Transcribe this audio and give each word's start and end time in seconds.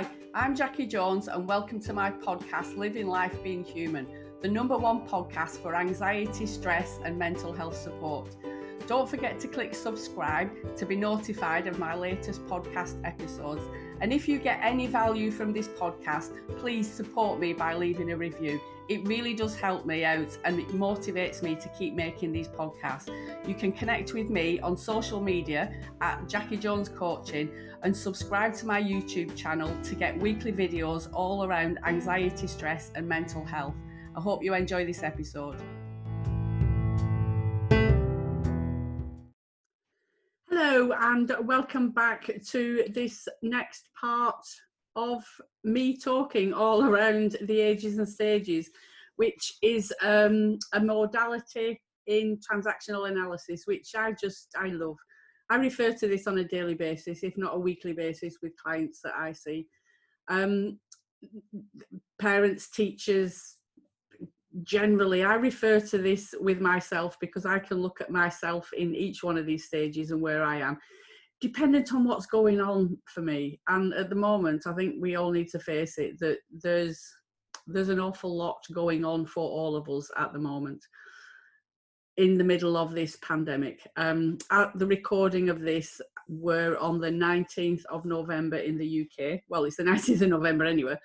Hi, 0.00 0.08
I'm 0.32 0.56
Jackie 0.56 0.86
Jones, 0.86 1.28
and 1.28 1.46
welcome 1.46 1.78
to 1.80 1.92
my 1.92 2.10
podcast, 2.10 2.78
Living 2.78 3.06
Life 3.06 3.42
Being 3.42 3.62
Human, 3.62 4.06
the 4.40 4.48
number 4.48 4.78
one 4.78 5.06
podcast 5.06 5.60
for 5.60 5.74
anxiety, 5.74 6.46
stress, 6.46 6.98
and 7.04 7.18
mental 7.18 7.52
health 7.52 7.76
support. 7.76 8.34
Don't 8.86 9.06
forget 9.06 9.38
to 9.40 9.48
click 9.48 9.74
subscribe 9.74 10.50
to 10.76 10.86
be 10.86 10.96
notified 10.96 11.66
of 11.66 11.78
my 11.78 11.94
latest 11.94 12.46
podcast 12.46 12.96
episodes. 13.04 13.62
And 14.00 14.10
if 14.10 14.26
you 14.26 14.38
get 14.38 14.60
any 14.62 14.86
value 14.86 15.30
from 15.30 15.52
this 15.52 15.68
podcast, 15.68 16.30
please 16.56 16.90
support 16.90 17.38
me 17.38 17.52
by 17.52 17.74
leaving 17.74 18.10
a 18.12 18.16
review. 18.16 18.58
It 18.90 19.06
really 19.06 19.34
does 19.34 19.54
help 19.54 19.86
me 19.86 20.04
out 20.04 20.36
and 20.44 20.58
it 20.58 20.66
motivates 20.70 21.42
me 21.42 21.54
to 21.54 21.68
keep 21.78 21.94
making 21.94 22.32
these 22.32 22.48
podcasts. 22.48 23.08
You 23.46 23.54
can 23.54 23.70
connect 23.70 24.14
with 24.14 24.30
me 24.30 24.58
on 24.58 24.76
social 24.76 25.20
media 25.20 25.72
at 26.00 26.28
Jackie 26.28 26.56
Jones 26.56 26.88
Coaching 26.88 27.52
and 27.84 27.96
subscribe 27.96 28.52
to 28.54 28.66
my 28.66 28.82
YouTube 28.82 29.36
channel 29.36 29.72
to 29.84 29.94
get 29.94 30.18
weekly 30.18 30.50
videos 30.52 31.08
all 31.12 31.44
around 31.44 31.78
anxiety, 31.86 32.48
stress, 32.48 32.90
and 32.96 33.08
mental 33.08 33.44
health. 33.44 33.76
I 34.16 34.20
hope 34.20 34.42
you 34.42 34.54
enjoy 34.54 34.84
this 34.84 35.04
episode. 35.04 35.62
Hello, 40.48 40.90
and 40.98 41.32
welcome 41.44 41.92
back 41.92 42.28
to 42.48 42.84
this 42.92 43.28
next 43.40 43.88
part 44.00 44.44
of 44.96 45.24
me 45.64 45.96
talking 45.96 46.52
all 46.52 46.84
around 46.84 47.36
the 47.42 47.60
ages 47.60 47.98
and 47.98 48.08
stages, 48.08 48.70
which 49.16 49.54
is 49.62 49.92
um, 50.02 50.58
a 50.72 50.80
modality 50.80 51.80
in 52.06 52.38
transactional 52.38 53.08
analysis, 53.08 53.62
which 53.66 53.90
I 53.96 54.12
just 54.12 54.48
I 54.56 54.68
love. 54.68 54.96
I 55.50 55.56
refer 55.56 55.92
to 55.92 56.08
this 56.08 56.26
on 56.26 56.38
a 56.38 56.44
daily 56.44 56.74
basis, 56.74 57.22
if 57.22 57.36
not 57.36 57.54
a 57.54 57.58
weekly 57.58 57.92
basis, 57.92 58.36
with 58.42 58.56
clients 58.56 59.00
that 59.02 59.14
I 59.16 59.32
see. 59.32 59.66
Um, 60.28 60.78
parents, 62.20 62.70
teachers, 62.70 63.56
generally 64.62 65.22
i 65.22 65.34
refer 65.34 65.78
to 65.78 65.98
this 65.98 66.34
with 66.40 66.60
myself 66.60 67.16
because 67.20 67.46
i 67.46 67.58
can 67.58 67.78
look 67.78 68.00
at 68.00 68.10
myself 68.10 68.68
in 68.76 68.94
each 68.96 69.22
one 69.22 69.38
of 69.38 69.46
these 69.46 69.66
stages 69.66 70.10
and 70.10 70.20
where 70.20 70.42
i 70.42 70.56
am 70.56 70.76
dependent 71.40 71.92
on 71.94 72.04
what's 72.04 72.26
going 72.26 72.60
on 72.60 72.98
for 73.06 73.22
me. 73.22 73.60
And 73.68 73.92
at 73.94 74.10
the 74.10 74.16
moment 74.16 74.66
i 74.66 74.72
think 74.72 74.96
we 74.98 75.16
all 75.16 75.30
need 75.30 75.48
to 75.48 75.58
face 75.58 75.98
it 75.98 76.18
that 76.20 76.38
there's 76.50 77.02
there's 77.66 77.88
an 77.88 78.00
awful 78.00 78.36
lot 78.36 78.58
going 78.72 79.04
on 79.04 79.26
for 79.26 79.48
all 79.48 79.76
of 79.76 79.88
us 79.88 80.10
at 80.16 80.32
the 80.32 80.38
moment 80.38 80.84
in 82.16 82.36
the 82.36 82.44
middle 82.44 82.76
of 82.76 82.92
this 82.92 83.16
pandemic. 83.22 83.86
Um 83.96 84.38
at 84.50 84.78
the 84.78 84.86
recording 84.86 85.48
of 85.48 85.60
this 85.60 86.00
we're 86.28 86.76
on 86.78 87.00
the 87.00 87.10
19th 87.10 87.84
of 87.86 88.04
november 88.04 88.56
in 88.56 88.78
the 88.78 89.00
uk 89.02 89.40
well 89.48 89.64
it's 89.64 89.76
the 89.76 89.82
19th 89.92 90.22
of 90.22 90.28
november 90.28 90.64
anyway. 90.64 90.96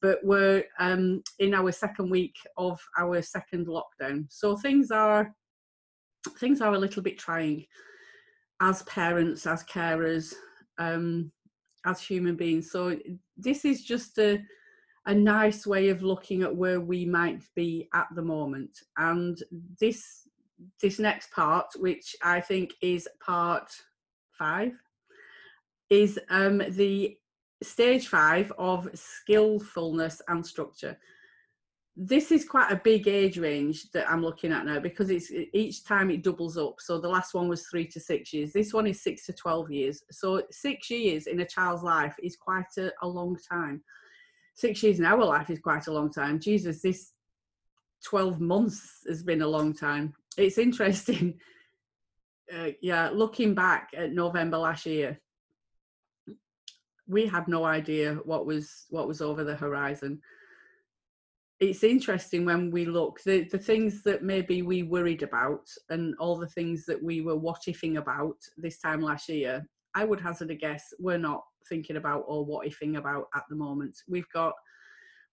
But 0.00 0.20
we're 0.22 0.62
um, 0.78 1.24
in 1.40 1.54
our 1.54 1.72
second 1.72 2.08
week 2.08 2.36
of 2.56 2.80
our 2.96 3.20
second 3.20 3.66
lockdown. 3.66 4.26
So 4.28 4.56
things 4.56 4.92
are 4.92 5.34
things 6.38 6.60
are 6.60 6.74
a 6.74 6.78
little 6.78 7.02
bit 7.02 7.18
trying 7.18 7.64
as 8.60 8.82
parents, 8.82 9.46
as 9.46 9.64
carers, 9.64 10.34
um, 10.78 11.30
as 11.86 12.00
human 12.00 12.36
beings. 12.36 12.70
So 12.70 12.96
this 13.36 13.64
is 13.64 13.84
just 13.84 14.18
a 14.18 14.40
a 15.06 15.14
nice 15.14 15.66
way 15.66 15.88
of 15.88 16.02
looking 16.02 16.42
at 16.42 16.54
where 16.54 16.82
we 16.82 17.06
might 17.06 17.40
be 17.56 17.88
at 17.94 18.06
the 18.14 18.22
moment. 18.22 18.78
And 18.98 19.42
this 19.80 20.28
this 20.82 20.98
next 20.98 21.30
part, 21.30 21.66
which 21.76 22.14
I 22.22 22.40
think 22.40 22.72
is 22.82 23.08
part 23.24 23.70
five, 24.32 24.72
is 25.88 26.18
um, 26.28 26.62
the 26.70 27.16
stage 27.62 28.08
five 28.08 28.52
of 28.58 28.88
skillfulness 28.94 30.20
and 30.28 30.44
structure. 30.44 30.98
This 32.00 32.30
is 32.30 32.44
quite 32.44 32.70
a 32.70 32.76
big 32.76 33.08
age 33.08 33.38
range 33.38 33.90
that 33.90 34.08
I'm 34.08 34.22
looking 34.22 34.52
at 34.52 34.64
now 34.64 34.78
because 34.78 35.10
it's 35.10 35.32
each 35.52 35.84
time 35.84 36.12
it 36.12 36.22
doubles 36.22 36.56
up. 36.56 36.76
So 36.78 37.00
the 37.00 37.08
last 37.08 37.34
one 37.34 37.48
was 37.48 37.66
three 37.66 37.88
to 37.88 37.98
six 37.98 38.32
years. 38.32 38.52
This 38.52 38.72
one 38.72 38.86
is 38.86 39.02
six 39.02 39.26
to 39.26 39.32
12 39.32 39.72
years. 39.72 40.02
So 40.12 40.42
six 40.52 40.90
years 40.90 41.26
in 41.26 41.40
a 41.40 41.44
child's 41.44 41.82
life 41.82 42.14
is 42.22 42.36
quite 42.36 42.76
a, 42.78 42.92
a 43.02 43.08
long 43.08 43.36
time. 43.50 43.82
Six 44.54 44.80
years 44.84 45.00
in 45.00 45.06
our 45.06 45.24
life 45.24 45.50
is 45.50 45.58
quite 45.58 45.88
a 45.88 45.92
long 45.92 46.12
time. 46.12 46.38
Jesus, 46.38 46.82
this 46.82 47.14
12 48.04 48.40
months 48.40 49.00
has 49.08 49.24
been 49.24 49.42
a 49.42 49.48
long 49.48 49.74
time. 49.74 50.14
It's 50.36 50.58
interesting. 50.58 51.34
Uh, 52.50 52.70
yeah, 52.80 53.10
looking 53.10 53.54
back 53.54 53.90
at 53.94 54.12
November 54.12 54.56
last 54.56 54.86
year, 54.86 55.20
we 57.06 57.26
had 57.26 57.46
no 57.46 57.62
idea 57.62 58.14
what 58.24 58.46
was 58.46 58.86
what 58.88 59.06
was 59.06 59.20
over 59.20 59.44
the 59.44 59.54
horizon 59.54 60.18
it's 61.60 61.82
interesting 61.82 62.44
when 62.44 62.70
we 62.70 62.84
look 62.84 63.20
the, 63.24 63.42
the 63.44 63.58
things 63.58 64.02
that 64.04 64.22
maybe 64.22 64.62
we 64.62 64.84
worried 64.84 65.22
about 65.22 65.68
and 65.90 66.14
all 66.18 66.36
the 66.36 66.46
things 66.46 66.86
that 66.86 67.02
we 67.02 67.20
were 67.20 67.36
what 67.36 67.62
ifing 67.68 67.98
about 67.98 68.36
this 68.56 68.78
time 68.78 69.00
last 69.00 69.28
year 69.28 69.66
i 69.94 70.04
would 70.04 70.20
hazard 70.20 70.50
a 70.50 70.54
guess 70.54 70.94
we're 70.98 71.18
not 71.18 71.42
thinking 71.68 71.96
about 71.96 72.24
or 72.26 72.44
what 72.44 72.66
ifing 72.66 72.96
about 72.96 73.26
at 73.34 73.44
the 73.48 73.56
moment. 73.56 73.96
We've 74.08 74.28
got 74.32 74.54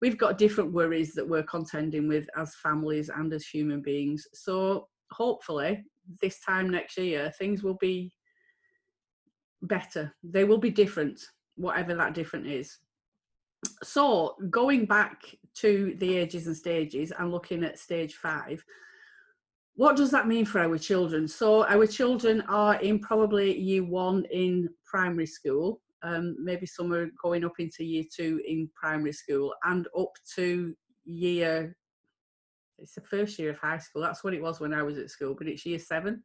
we've 0.01 0.17
got 0.17 0.37
different 0.37 0.73
worries 0.73 1.13
that 1.13 1.27
we're 1.27 1.43
contending 1.43 2.07
with 2.07 2.27
as 2.37 2.55
families 2.55 3.09
and 3.09 3.31
as 3.33 3.45
human 3.45 3.81
beings. 3.81 4.27
So 4.33 4.87
hopefully 5.11 5.83
this 6.21 6.39
time 6.41 6.69
next 6.69 6.97
year 6.97 7.31
things 7.39 7.63
will 7.63 7.77
be 7.79 8.11
better. 9.63 10.13
They 10.23 10.43
will 10.43 10.57
be 10.57 10.69
different 10.69 11.21
whatever 11.55 11.95
that 11.95 12.13
different 12.13 12.47
is. 12.47 12.77
So 13.83 14.35
going 14.49 14.85
back 14.85 15.21
to 15.55 15.95
the 15.99 16.17
ages 16.17 16.47
and 16.47 16.55
stages 16.55 17.11
and 17.17 17.31
looking 17.31 17.63
at 17.63 17.79
stage 17.79 18.15
five, 18.15 18.63
what 19.75 19.95
does 19.95 20.11
that 20.11 20.27
mean 20.27 20.45
for 20.45 20.59
our 20.59 20.77
children? 20.77 21.27
So 21.27 21.65
our 21.65 21.85
children 21.85 22.41
are 22.47 22.75
in 22.75 22.99
probably 22.99 23.57
year 23.57 23.83
one 23.83 24.25
in 24.31 24.69
primary 24.85 25.25
school. 25.25 25.81
Um, 26.01 26.35
maybe 26.39 26.65
some 26.65 26.93
are 26.93 27.09
going 27.21 27.43
up 27.43 27.59
into 27.59 27.83
year 27.83 28.03
two 28.15 28.41
in 28.47 28.69
primary 28.75 29.13
school 29.13 29.53
and 29.63 29.87
up 29.97 30.11
to 30.35 30.75
year 31.05 31.75
it's 32.79 32.95
the 32.95 33.01
first 33.01 33.39
year 33.39 33.51
of 33.51 33.57
high 33.57 33.77
school 33.77 34.01
that's 34.01 34.23
what 34.23 34.33
it 34.33 34.41
was 34.41 34.59
when 34.59 34.73
i 34.73 34.83
was 34.83 34.97
at 34.97 35.09
school 35.09 35.35
but 35.37 35.47
it's 35.47 35.65
year 35.65 35.79
seven 35.79 36.21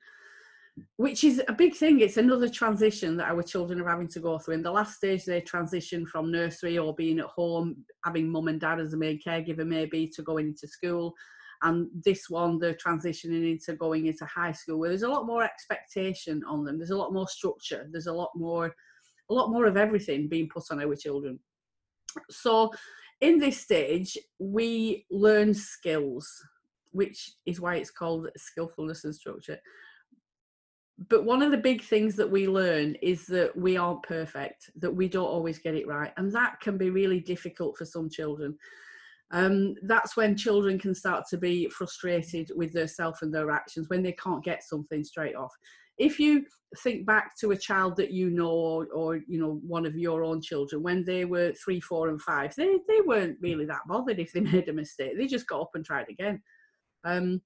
which 0.96 1.24
is 1.24 1.42
a 1.48 1.52
big 1.52 1.74
thing. 1.74 2.00
It's 2.00 2.16
another 2.16 2.48
transition 2.48 3.16
that 3.16 3.30
our 3.30 3.42
children 3.42 3.80
are 3.80 3.88
having 3.88 4.08
to 4.08 4.20
go 4.20 4.38
through. 4.38 4.54
In 4.54 4.62
the 4.62 4.70
last 4.70 4.96
stage, 4.96 5.24
they 5.24 5.40
transition 5.40 6.06
from 6.06 6.30
nursery 6.30 6.78
or 6.78 6.94
being 6.94 7.18
at 7.18 7.26
home, 7.26 7.84
having 8.04 8.30
mum 8.30 8.48
and 8.48 8.60
dad 8.60 8.80
as 8.80 8.92
a 8.92 8.96
main 8.96 9.20
caregiver, 9.26 9.66
maybe 9.66 10.06
to 10.08 10.22
going 10.22 10.48
into 10.48 10.68
school. 10.68 11.14
And 11.62 11.88
this 12.04 12.30
one, 12.30 12.58
they're 12.58 12.74
transitioning 12.74 13.50
into 13.50 13.74
going 13.74 14.06
into 14.06 14.24
high 14.24 14.52
school, 14.52 14.78
where 14.78 14.88
there's 14.88 15.02
a 15.02 15.08
lot 15.08 15.26
more 15.26 15.42
expectation 15.42 16.42
on 16.48 16.64
them. 16.64 16.78
There's 16.78 16.90
a 16.90 16.96
lot 16.96 17.12
more 17.12 17.28
structure. 17.28 17.86
There's 17.90 18.06
a 18.06 18.12
lot 18.12 18.30
more, 18.34 18.74
a 19.30 19.34
lot 19.34 19.50
more 19.50 19.66
of 19.66 19.76
everything 19.76 20.28
being 20.28 20.48
put 20.48 20.64
on 20.70 20.82
our 20.82 20.96
children. 20.96 21.38
So, 22.30 22.72
in 23.20 23.38
this 23.38 23.60
stage, 23.60 24.16
we 24.38 25.04
learn 25.10 25.52
skills, 25.52 26.26
which 26.92 27.32
is 27.44 27.60
why 27.60 27.76
it's 27.76 27.90
called 27.90 28.28
skillfulness 28.36 29.04
and 29.04 29.14
structure 29.14 29.58
but 31.08 31.24
one 31.24 31.40
of 31.40 31.50
the 31.50 31.56
big 31.56 31.82
things 31.82 32.14
that 32.16 32.30
we 32.30 32.46
learn 32.46 32.94
is 33.00 33.26
that 33.26 33.56
we 33.56 33.76
aren't 33.76 34.02
perfect, 34.02 34.70
that 34.76 34.94
we 34.94 35.08
don't 35.08 35.24
always 35.24 35.58
get 35.58 35.74
it 35.74 35.86
right. 35.86 36.12
And 36.18 36.30
that 36.32 36.60
can 36.60 36.76
be 36.76 36.90
really 36.90 37.20
difficult 37.20 37.78
for 37.78 37.86
some 37.86 38.10
children. 38.10 38.56
Um, 39.30 39.76
that's 39.82 40.16
when 40.16 40.36
children 40.36 40.78
can 40.78 40.94
start 40.94 41.24
to 41.30 41.38
be 41.38 41.68
frustrated 41.70 42.50
with 42.54 42.72
their 42.72 42.88
self 42.88 43.22
and 43.22 43.32
their 43.32 43.50
actions 43.50 43.88
when 43.88 44.02
they 44.02 44.12
can't 44.12 44.44
get 44.44 44.62
something 44.62 45.02
straight 45.02 45.36
off. 45.36 45.54
If 45.96 46.18
you 46.18 46.44
think 46.82 47.06
back 47.06 47.36
to 47.38 47.52
a 47.52 47.56
child 47.56 47.96
that 47.96 48.10
you 48.10 48.28
know, 48.28 48.50
or, 48.50 48.86
or 48.92 49.16
you 49.26 49.40
know, 49.40 49.60
one 49.66 49.86
of 49.86 49.96
your 49.96 50.22
own 50.22 50.42
children, 50.42 50.82
when 50.82 51.04
they 51.04 51.24
were 51.24 51.52
three, 51.52 51.80
four, 51.80 52.08
and 52.08 52.20
five, 52.20 52.54
they, 52.56 52.78
they 52.88 53.00
weren't 53.06 53.38
really 53.40 53.64
that 53.66 53.86
bothered 53.86 54.18
if 54.18 54.32
they 54.32 54.40
made 54.40 54.68
a 54.68 54.72
mistake. 54.72 55.12
They 55.16 55.26
just 55.26 55.46
got 55.46 55.62
up 55.62 55.70
and 55.74 55.84
tried 55.84 56.08
again. 56.10 56.42
Um, 57.04 57.40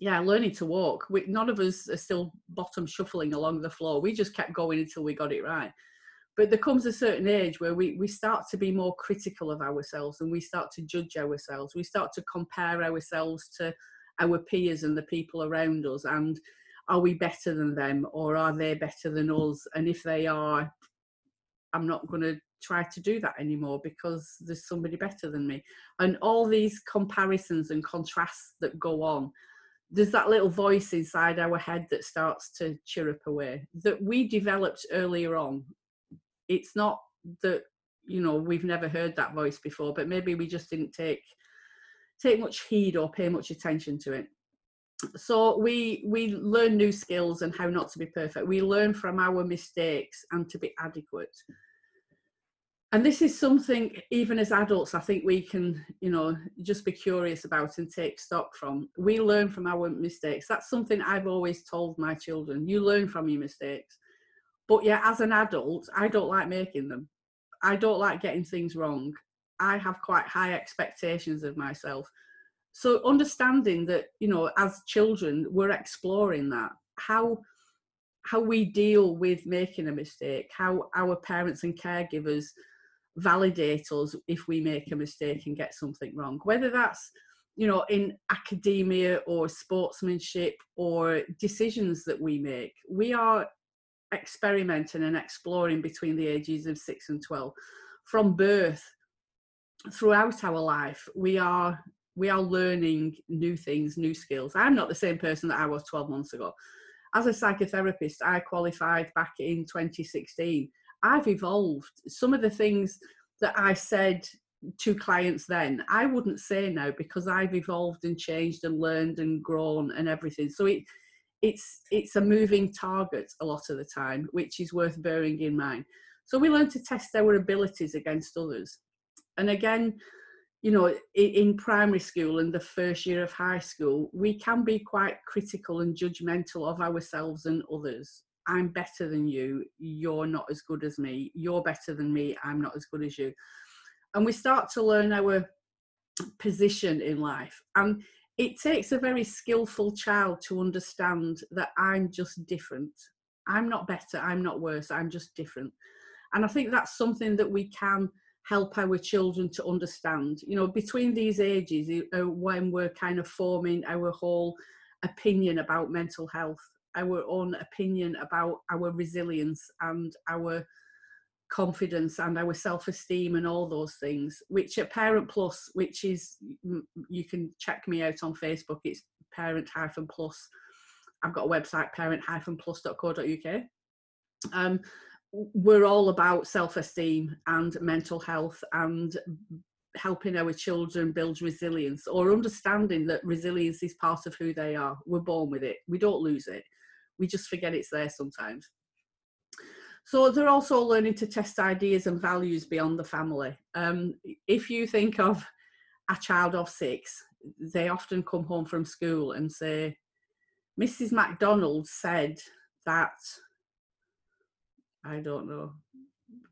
yeah, 0.00 0.18
learning 0.20 0.52
to 0.52 0.66
walk. 0.66 1.06
We, 1.10 1.24
none 1.26 1.48
of 1.48 1.58
us 1.58 1.88
are 1.88 1.96
still 1.96 2.32
bottom 2.50 2.86
shuffling 2.86 3.34
along 3.34 3.62
the 3.62 3.70
floor. 3.70 4.00
We 4.00 4.12
just 4.12 4.34
kept 4.34 4.52
going 4.52 4.80
until 4.80 5.04
we 5.04 5.14
got 5.14 5.32
it 5.32 5.42
right. 5.42 5.72
But 6.36 6.48
there 6.48 6.58
comes 6.58 6.86
a 6.86 6.92
certain 6.92 7.28
age 7.28 7.60
where 7.60 7.74
we, 7.74 7.96
we 7.98 8.08
start 8.08 8.44
to 8.50 8.56
be 8.56 8.72
more 8.72 8.94
critical 8.96 9.50
of 9.50 9.60
ourselves 9.60 10.20
and 10.20 10.32
we 10.32 10.40
start 10.40 10.70
to 10.72 10.82
judge 10.82 11.16
ourselves. 11.16 11.74
We 11.74 11.84
start 11.84 12.10
to 12.14 12.24
compare 12.32 12.82
ourselves 12.82 13.50
to 13.58 13.74
our 14.20 14.38
peers 14.38 14.82
and 14.82 14.96
the 14.96 15.02
people 15.02 15.42
around 15.42 15.86
us. 15.86 16.04
And 16.04 16.40
are 16.88 17.00
we 17.00 17.14
better 17.14 17.54
than 17.54 17.74
them 17.74 18.06
or 18.12 18.36
are 18.36 18.56
they 18.56 18.74
better 18.74 19.10
than 19.10 19.30
us? 19.30 19.66
And 19.74 19.86
if 19.86 20.02
they 20.02 20.26
are, 20.26 20.72
I'm 21.74 21.86
not 21.86 22.06
going 22.06 22.22
to 22.22 22.38
try 22.62 22.82
to 22.82 23.00
do 23.00 23.20
that 23.20 23.34
anymore 23.38 23.80
because 23.84 24.36
there's 24.40 24.66
somebody 24.66 24.96
better 24.96 25.30
than 25.30 25.46
me. 25.46 25.62
And 25.98 26.16
all 26.22 26.46
these 26.46 26.80
comparisons 26.90 27.70
and 27.70 27.84
contrasts 27.84 28.54
that 28.60 28.78
go 28.78 29.02
on 29.02 29.30
there's 29.92 30.10
that 30.10 30.30
little 30.30 30.48
voice 30.48 30.94
inside 30.94 31.38
our 31.38 31.58
head 31.58 31.86
that 31.90 32.02
starts 32.02 32.50
to 32.50 32.76
chirrup 32.86 33.20
away 33.26 33.66
that 33.82 34.02
we 34.02 34.26
developed 34.26 34.86
earlier 34.90 35.36
on. 35.36 35.64
It's 36.48 36.74
not 36.74 36.98
that 37.42 37.62
you 38.04 38.20
know 38.20 38.36
we've 38.36 38.64
never 38.64 38.88
heard 38.88 39.14
that 39.14 39.34
voice 39.34 39.60
before 39.60 39.92
but 39.94 40.08
maybe 40.08 40.34
we 40.34 40.48
just 40.48 40.68
didn't 40.68 40.92
take 40.92 41.22
take 42.20 42.40
much 42.40 42.62
heed 42.68 42.96
or 42.96 43.10
pay 43.10 43.28
much 43.28 43.50
attention 43.50 43.98
to 43.98 44.12
it. 44.12 44.26
So 45.16 45.58
we 45.58 46.04
we 46.06 46.34
learn 46.34 46.76
new 46.76 46.92
skills 46.92 47.42
and 47.42 47.54
how 47.54 47.68
not 47.68 47.90
to 47.92 47.98
be 47.98 48.06
perfect. 48.06 48.46
We 48.46 48.62
learn 48.62 48.94
from 48.94 49.18
our 49.18 49.44
mistakes 49.44 50.24
and 50.32 50.48
to 50.48 50.58
be 50.58 50.72
adequate 50.78 51.36
and 52.92 53.04
this 53.04 53.22
is 53.22 53.38
something 53.38 53.90
even 54.10 54.38
as 54.38 54.52
adults 54.52 54.94
i 54.94 55.00
think 55.00 55.24
we 55.24 55.40
can 55.40 55.82
you 56.00 56.10
know 56.10 56.36
just 56.60 56.84
be 56.84 56.92
curious 56.92 57.44
about 57.44 57.78
and 57.78 57.90
take 57.90 58.20
stock 58.20 58.54
from. 58.54 58.88
We 58.98 59.18
learn 59.18 59.48
from 59.48 59.66
our 59.66 59.88
mistakes. 59.88 60.46
That's 60.46 60.70
something 60.70 61.00
i've 61.02 61.26
always 61.26 61.64
told 61.64 61.98
my 61.98 62.14
children. 62.14 62.68
You 62.68 62.80
learn 62.80 63.08
from 63.08 63.28
your 63.28 63.40
mistakes. 63.40 63.98
But 64.68 64.84
yeah 64.84 65.00
as 65.04 65.20
an 65.20 65.32
adult 65.32 65.88
i 65.96 66.08
don't 66.08 66.28
like 66.28 66.48
making 66.48 66.88
them. 66.88 67.08
I 67.64 67.76
don't 67.76 68.00
like 68.00 68.20
getting 68.20 68.44
things 68.44 68.76
wrong. 68.76 69.12
I 69.60 69.76
have 69.78 70.02
quite 70.02 70.26
high 70.26 70.52
expectations 70.52 71.44
of 71.44 71.56
myself. 71.56 72.08
So 72.72 73.00
understanding 73.04 73.86
that 73.86 74.06
you 74.20 74.28
know 74.28 74.50
as 74.58 74.82
children 74.86 75.46
we're 75.50 75.70
exploring 75.70 76.50
that. 76.50 76.72
How 76.98 77.38
how 78.24 78.40
we 78.40 78.66
deal 78.66 79.16
with 79.16 79.46
making 79.46 79.88
a 79.88 79.92
mistake 79.92 80.48
how 80.56 80.88
our 80.94 81.16
parents 81.16 81.64
and 81.64 81.76
caregivers 81.76 82.44
validate 83.16 83.90
us 83.92 84.14
if 84.28 84.48
we 84.48 84.60
make 84.60 84.90
a 84.90 84.96
mistake 84.96 85.42
and 85.46 85.56
get 85.56 85.74
something 85.74 86.12
wrong. 86.16 86.40
Whether 86.44 86.70
that's 86.70 87.10
you 87.56 87.66
know 87.66 87.84
in 87.90 88.16
academia 88.30 89.16
or 89.26 89.48
sportsmanship 89.48 90.54
or 90.76 91.22
decisions 91.38 92.02
that 92.04 92.18
we 92.18 92.38
make 92.38 92.72
we 92.90 93.12
are 93.12 93.46
experimenting 94.14 95.02
and 95.02 95.16
exploring 95.16 95.82
between 95.82 96.16
the 96.16 96.26
ages 96.26 96.66
of 96.66 96.78
6 96.78 97.08
and 97.10 97.22
12 97.22 97.52
from 98.04 98.34
birth 98.36 98.82
throughout 99.92 100.42
our 100.44 100.58
life 100.58 101.06
we 101.14 101.38
are 101.38 101.78
we 102.14 102.28
are 102.28 102.40
learning 102.40 103.16
new 103.28 103.56
things 103.56 103.96
new 103.96 104.14
skills. 104.14 104.52
I'm 104.54 104.74
not 104.74 104.88
the 104.88 104.94
same 104.94 105.18
person 105.18 105.48
that 105.48 105.58
i 105.58 105.66
was 105.66 105.82
12 105.84 106.10
months 106.10 106.32
ago. 106.34 106.52
As 107.14 107.26
a 107.26 107.30
psychotherapist 107.30 108.16
i 108.24 108.40
qualified 108.40 109.10
back 109.14 109.32
in 109.38 109.64
2016 109.64 110.70
I've 111.02 111.28
evolved. 111.28 111.92
Some 112.08 112.34
of 112.34 112.42
the 112.42 112.50
things 112.50 112.98
that 113.40 113.58
I 113.58 113.74
said 113.74 114.26
to 114.78 114.94
clients 114.94 115.46
then, 115.46 115.84
I 115.88 116.06
wouldn't 116.06 116.40
say 116.40 116.70
now 116.70 116.92
because 116.96 117.26
I've 117.26 117.54
evolved 117.54 118.04
and 118.04 118.18
changed 118.18 118.64
and 118.64 118.80
learned 118.80 119.18
and 119.18 119.42
grown 119.42 119.90
and 119.92 120.08
everything. 120.08 120.48
So 120.48 120.66
it 120.66 120.84
it's 121.42 121.82
it's 121.90 122.14
a 122.16 122.20
moving 122.20 122.72
target 122.72 123.30
a 123.40 123.44
lot 123.44 123.62
of 123.68 123.76
the 123.76 123.84
time, 123.84 124.28
which 124.30 124.60
is 124.60 124.72
worth 124.72 125.02
bearing 125.02 125.40
in 125.40 125.56
mind. 125.56 125.84
So 126.24 126.38
we 126.38 126.48
learn 126.48 126.68
to 126.70 126.82
test 126.82 127.14
our 127.16 127.34
abilities 127.34 127.94
against 127.94 128.36
others. 128.36 128.78
And 129.36 129.50
again, 129.50 129.98
you 130.62 130.70
know, 130.70 130.94
in 131.16 131.56
primary 131.56 131.98
school 131.98 132.38
and 132.38 132.54
the 132.54 132.60
first 132.60 133.04
year 133.04 133.24
of 133.24 133.32
high 133.32 133.58
school, 133.58 134.08
we 134.14 134.38
can 134.38 134.62
be 134.62 134.78
quite 134.78 135.16
critical 135.26 135.80
and 135.80 135.96
judgmental 135.96 136.68
of 136.68 136.80
ourselves 136.80 137.46
and 137.46 137.62
others. 137.72 138.22
I'm 138.46 138.68
better 138.68 139.08
than 139.08 139.28
you, 139.28 139.64
you're 139.78 140.26
not 140.26 140.46
as 140.50 140.62
good 140.62 140.84
as 140.84 140.98
me, 140.98 141.30
you're 141.34 141.62
better 141.62 141.94
than 141.94 142.12
me, 142.12 142.36
I'm 142.42 142.60
not 142.60 142.76
as 142.76 142.86
good 142.86 143.04
as 143.04 143.18
you. 143.18 143.32
And 144.14 144.26
we 144.26 144.32
start 144.32 144.68
to 144.74 144.82
learn 144.82 145.12
our 145.12 145.48
position 146.38 147.00
in 147.00 147.20
life. 147.20 147.62
And 147.76 148.02
it 148.38 148.60
takes 148.60 148.92
a 148.92 148.98
very 148.98 149.24
skillful 149.24 149.94
child 149.94 150.38
to 150.48 150.60
understand 150.60 151.40
that 151.52 151.70
I'm 151.78 152.10
just 152.10 152.46
different. 152.46 152.92
I'm 153.46 153.68
not 153.68 153.86
better, 153.86 154.18
I'm 154.18 154.42
not 154.42 154.60
worse, 154.60 154.90
I'm 154.90 155.10
just 155.10 155.34
different. 155.34 155.72
And 156.34 156.44
I 156.44 156.48
think 156.48 156.70
that's 156.70 156.96
something 156.96 157.36
that 157.36 157.50
we 157.50 157.68
can 157.68 158.10
help 158.44 158.76
our 158.78 158.98
children 158.98 159.48
to 159.50 159.64
understand. 159.64 160.40
You 160.46 160.56
know, 160.56 160.66
between 160.66 161.14
these 161.14 161.40
ages, 161.40 162.02
uh, 162.14 162.28
when 162.28 162.70
we're 162.70 162.90
kind 162.90 163.18
of 163.18 163.28
forming 163.28 163.84
our 163.86 164.10
whole 164.10 164.56
opinion 165.02 165.58
about 165.58 165.90
mental 165.90 166.26
health 166.28 166.60
our 166.96 167.24
own 167.28 167.54
opinion 167.56 168.16
about 168.16 168.58
our 168.70 168.90
resilience 168.90 169.70
and 169.80 170.14
our 170.28 170.66
confidence 171.52 172.18
and 172.18 172.38
our 172.38 172.54
self-esteem 172.54 173.36
and 173.36 173.46
all 173.46 173.68
those 173.68 173.96
things 173.96 174.42
which 174.48 174.78
at 174.78 174.90
parent 174.90 175.28
plus 175.28 175.70
which 175.74 176.02
is 176.02 176.38
you 177.10 177.24
can 177.24 177.50
check 177.58 177.86
me 177.86 178.02
out 178.02 178.14
on 178.22 178.34
facebook. 178.34 178.78
It's 178.84 179.02
parent 179.34 179.68
hyphen 179.74 180.08
plus. 180.10 180.48
I've 181.22 181.34
got 181.34 181.44
a 181.46 181.50
website 181.50 181.92
parent 181.92 182.22
hyphen 182.26 182.56
plus.co.uk 182.56 183.62
um 184.54 184.80
we're 185.32 185.84
all 185.84 186.08
about 186.08 186.46
self-esteem 186.46 187.34
and 187.46 187.78
mental 187.80 188.20
health 188.20 188.62
and 188.72 189.16
helping 189.96 190.36
our 190.36 190.52
children 190.52 191.12
build 191.12 191.42
resilience 191.42 192.06
or 192.06 192.32
understanding 192.32 193.06
that 193.06 193.24
resilience 193.24 193.82
is 193.82 193.94
part 193.94 194.26
of 194.26 194.34
who 194.36 194.54
they 194.54 194.74
are. 194.74 194.96
We're 195.06 195.20
born 195.20 195.50
with 195.50 195.62
it. 195.62 195.76
We 195.86 195.98
don't 195.98 196.22
lose 196.22 196.48
it 196.48 196.64
we 197.22 197.28
just 197.28 197.48
forget 197.48 197.72
it's 197.72 197.88
there 197.90 198.10
sometimes. 198.10 198.68
So 200.04 200.28
they're 200.28 200.48
also 200.48 200.82
learning 200.82 201.14
to 201.14 201.26
test 201.28 201.60
ideas 201.60 202.08
and 202.08 202.20
values 202.20 202.66
beyond 202.66 202.98
the 202.98 203.04
family. 203.04 203.56
Um, 203.76 204.14
if 204.48 204.68
you 204.68 204.88
think 204.88 205.20
of 205.20 205.44
a 206.10 206.16
child 206.16 206.56
of 206.56 206.68
six, 206.68 207.24
they 207.72 207.88
often 207.88 208.24
come 208.24 208.44
home 208.44 208.64
from 208.64 208.84
school 208.84 209.32
and 209.32 209.50
say, 209.50 209.96
Mrs. 210.80 211.12
McDonald 211.12 211.86
said 211.86 212.38
that, 212.86 213.14
I 215.04 215.20
don't 215.20 215.48
know, 215.48 215.74